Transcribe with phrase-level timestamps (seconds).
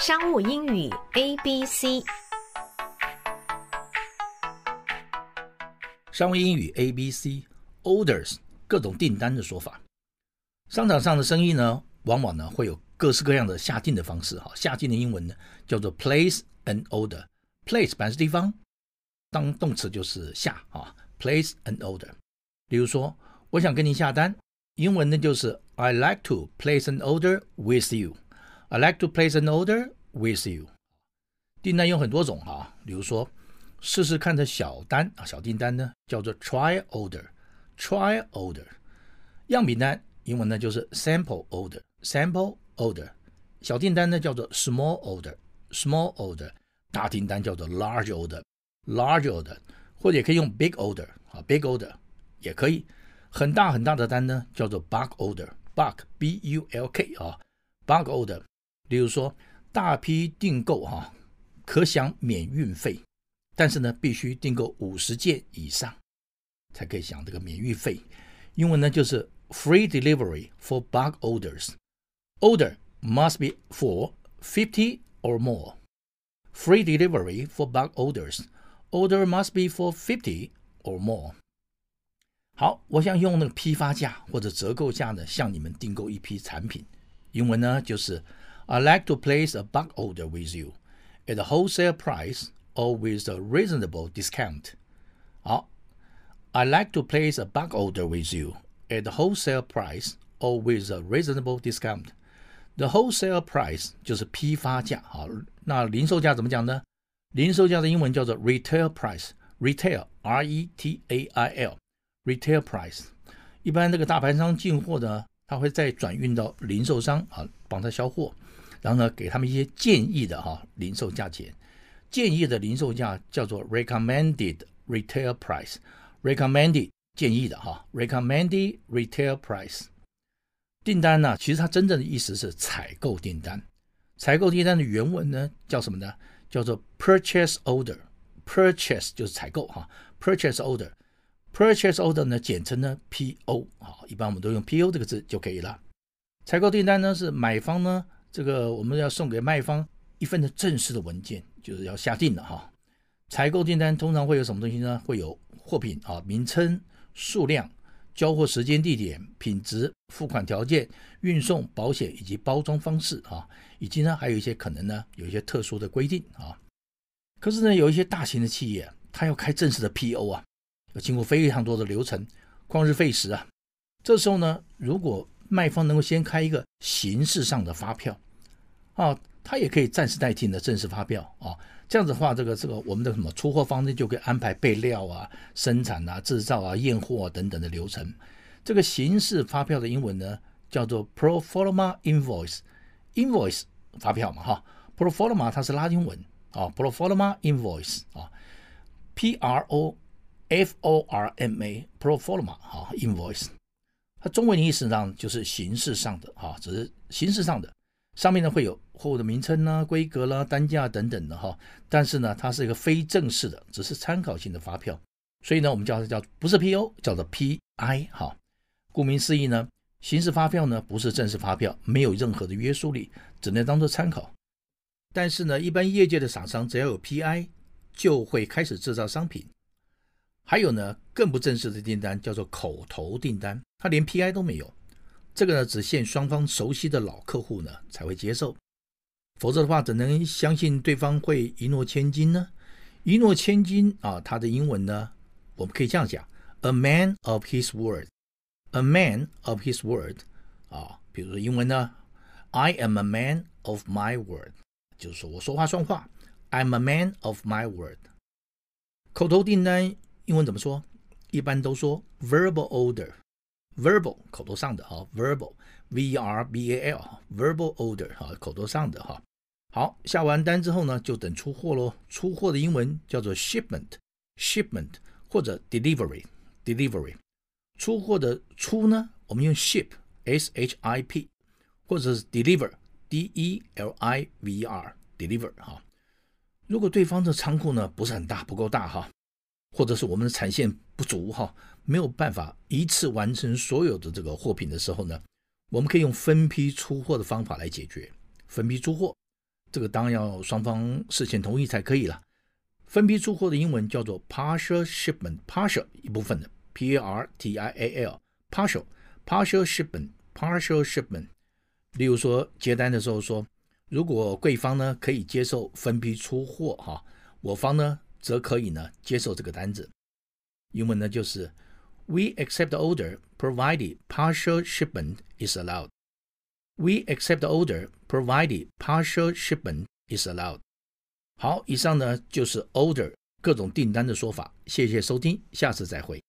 [0.00, 2.02] 商务英语 A B C，
[6.10, 9.78] 商务英语 A B C，orders 各种订单的说法。
[10.70, 14.38] 商场上的生意呢，往往呢会有各式各样的下订的方式。
[14.40, 15.34] 哈，下订的英文呢
[15.66, 17.22] 叫做 place an order。
[17.66, 18.54] place 本来是地方，
[19.30, 22.08] 当动词就是下啊，place an order。
[22.68, 23.14] 比如说，
[23.50, 24.34] 我想跟你下单，
[24.76, 28.16] 英文呢就是 I like to place an order with you。
[28.69, 30.67] I like to place an order with you。
[31.61, 33.29] 订单有很多种啊，比如说
[33.81, 38.65] 试试看的小单啊，小订单呢叫做 try order，try order。
[39.47, 43.09] 样品单英文呢就是 sample order，sample order。
[43.61, 46.51] 小订单呢叫做 small order，small order。
[46.91, 49.57] 大订单叫做 large order，large order，
[49.95, 51.91] 或者也可以用 big order 啊，big order
[52.39, 52.85] 也可以。
[53.29, 57.37] 很大很大的单呢叫做 bulk order，bulk b u l k 啊，
[57.85, 58.41] bulk order。
[58.90, 59.32] 比如说，
[59.70, 61.14] 大批订购哈，
[61.64, 63.00] 可享免运费，
[63.54, 65.94] 但是呢，必须订购五十件以上，
[66.74, 68.00] 才可以享这个免运费。
[68.56, 71.68] 英文呢就是 free delivery for bulk orders。
[72.40, 75.76] Order must be for fifty or more。
[76.52, 78.40] Free delivery for bulk orders。
[78.90, 80.50] Order must be for fifty
[80.82, 81.36] or more。
[82.56, 86.84] 好，我想用那个批发价或者折扣价呢，向你们订购一批产品。
[87.30, 88.20] 英文呢就是。
[88.69, 90.73] I'd like to place a bulk order with you
[91.27, 94.73] at a wholesale price or with a reasonable discount.
[95.41, 95.69] 好，
[96.53, 98.55] I'd like to place a bulk order with you
[98.89, 102.07] at a wholesale price or with a reasonable discount.
[102.77, 105.29] The wholesale price 就是批发价，好，
[105.63, 106.81] 那零售价怎么讲呢？
[107.33, 111.79] 零售价的英文叫做 retail price，retail R-E-T-A-I-L，retail
[112.61, 113.05] price。
[113.63, 118.33] 一般这个大盘商进货呢，他会再转运到零售商啊，帮他销货。
[118.80, 121.54] 然后呢，给他们一些建议的哈零售价钱，
[122.10, 124.56] 建议的零售价叫做 recommended
[124.88, 129.82] retail price，recommended 建议的哈 recommended retail price。
[130.82, 133.62] 订单呢，其实它真正的意思是采购订单，
[134.16, 136.14] 采购订单的原文呢叫什么呢？
[136.48, 139.86] 叫做 purchase order，purchase 就是采购哈
[140.18, 145.78] ，purchase order，purchase order 呢简称呢 PO 啊，一般我们都用 PO 这个字就可以了。
[146.46, 148.06] 采购订单呢是买方呢。
[148.32, 149.86] 这个我们要送给卖方
[150.18, 152.72] 一份的正式的文件，就是要下定了哈。
[153.28, 155.00] 采购订单通常会有什么东西呢？
[155.06, 156.80] 会有货品啊，名称、
[157.14, 157.70] 数量、
[158.14, 160.88] 交货时间、地点、品质、付款条件、
[161.20, 163.48] 运送、保险以及包装方式啊，
[163.78, 166.58] 以及呢还有一些可能呢有一些特殊的规定啊。
[167.38, 170.44] 可是呢有一些大型的企业，它要开正式的 PO 啊，
[170.94, 172.26] 要经过非常多的流程，
[172.68, 173.46] 旷日费时啊。
[174.02, 178.16] 这时候呢，如果卖方能够先开一个形式上的发票，
[178.94, 181.58] 啊，他也可以暂时代替你的正式发票啊。
[181.88, 188.14] 这样子的话，这个这个我们的什么出货方呢，就可以安排备料啊、生产啊、制造啊、验货啊等等的流程。
[188.64, 190.38] 这个形式发票的英文呢
[190.70, 193.62] 叫做 pro forma invoice，invoice
[193.98, 194.64] 发票嘛哈。
[194.96, 196.16] pro forma 它是拉丁文
[196.52, 198.30] 啊，pro forma invoice 啊
[199.16, 199.96] ，p r o
[200.48, 203.48] f o r m a pro forma 啊，invoice。
[204.20, 207.72] 它中文的意思上就是形式上的哈，只是形式上的，
[208.16, 211.58] 上面呢会有货物的名称啦、规格啦、单价等等的哈。
[211.88, 215.00] 但是呢，它是一个非正式的，只是参考性的发票，
[215.42, 218.36] 所以呢，我们叫它叫不是 PO，叫做 PI 哈。
[218.92, 219.66] 顾名思义呢，
[220.02, 223.10] 形式发票呢不是正式发票，没有任何的约束力，
[223.40, 224.30] 只能当做参考。
[225.14, 227.46] 但是呢，一般业界的厂商只要有 PI，
[227.94, 229.46] 就会开始制造商品。
[230.44, 234.74] 还有呢，更不正式的订单叫做口头订单，它连 PI 都没有。
[235.32, 238.56] 这个呢，只限双方熟悉的老客户呢才会接受，
[239.38, 242.48] 否则的话，怎能相信对方会一诺千金呢？
[243.04, 245.12] 一诺千金啊，它的英文呢，
[245.54, 246.26] 我们可以这样讲
[246.62, 250.18] ：a man of his word，a man of his word
[250.68, 250.98] 啊。
[251.12, 251.92] 比如说英文呢
[252.50, 254.52] ，I am a man of my word，
[254.98, 256.10] 就是说我说话算话
[256.50, 257.98] ，I'm a man of my word。
[259.12, 259.94] 口头订单。
[260.29, 260.83] 英文怎么说？
[261.31, 269.21] 一般都说 verbal order，verbal 口头上的哈，verbal，v r b a l，verbal order 哈，口头上的哈。
[269.73, 271.93] 好，下完单之后呢，就等出货喽。
[272.07, 274.93] 出货的英文叫做 shipment，shipment
[275.27, 277.15] 或者 delivery，delivery。
[277.77, 281.29] 出货的出呢，我们用 ship，s h i p，
[281.85, 285.83] 或者是 deliver，d e l i v r，deliver 哈。
[286.67, 289.09] 如果对方的仓库呢不是很大，不够大哈。
[289.76, 295.20] 或者是我们的产线不足哈，没有办法一次完成所有的这个货品的时候呢，
[295.70, 298.10] 我们可以用分批出货的方法来解决。
[298.48, 299.14] 分批出货，
[299.70, 302.20] 这个当然要双方事先同意才可以了。
[302.86, 311.28] 分批出货的英文叫做 partial shipment，partial 一部分的，p a r t i a l，partial，partial shipment，partial shipment。
[311.92, 313.46] 例如说接单的时候说，
[313.88, 317.04] 如果贵方呢可以接受分批出货哈，
[317.40, 319.90] 我方呢则可以呢接受这个单子。
[320.72, 321.50] 英文呢就是
[322.06, 325.88] We accept order provided partial shipment is allowed.
[326.76, 330.60] We accept order provided partial shipment is allowed.
[331.36, 334.54] 好，以上呢就是 order 各种订单的说法。
[334.66, 336.22] 谢谢收听，下次再会。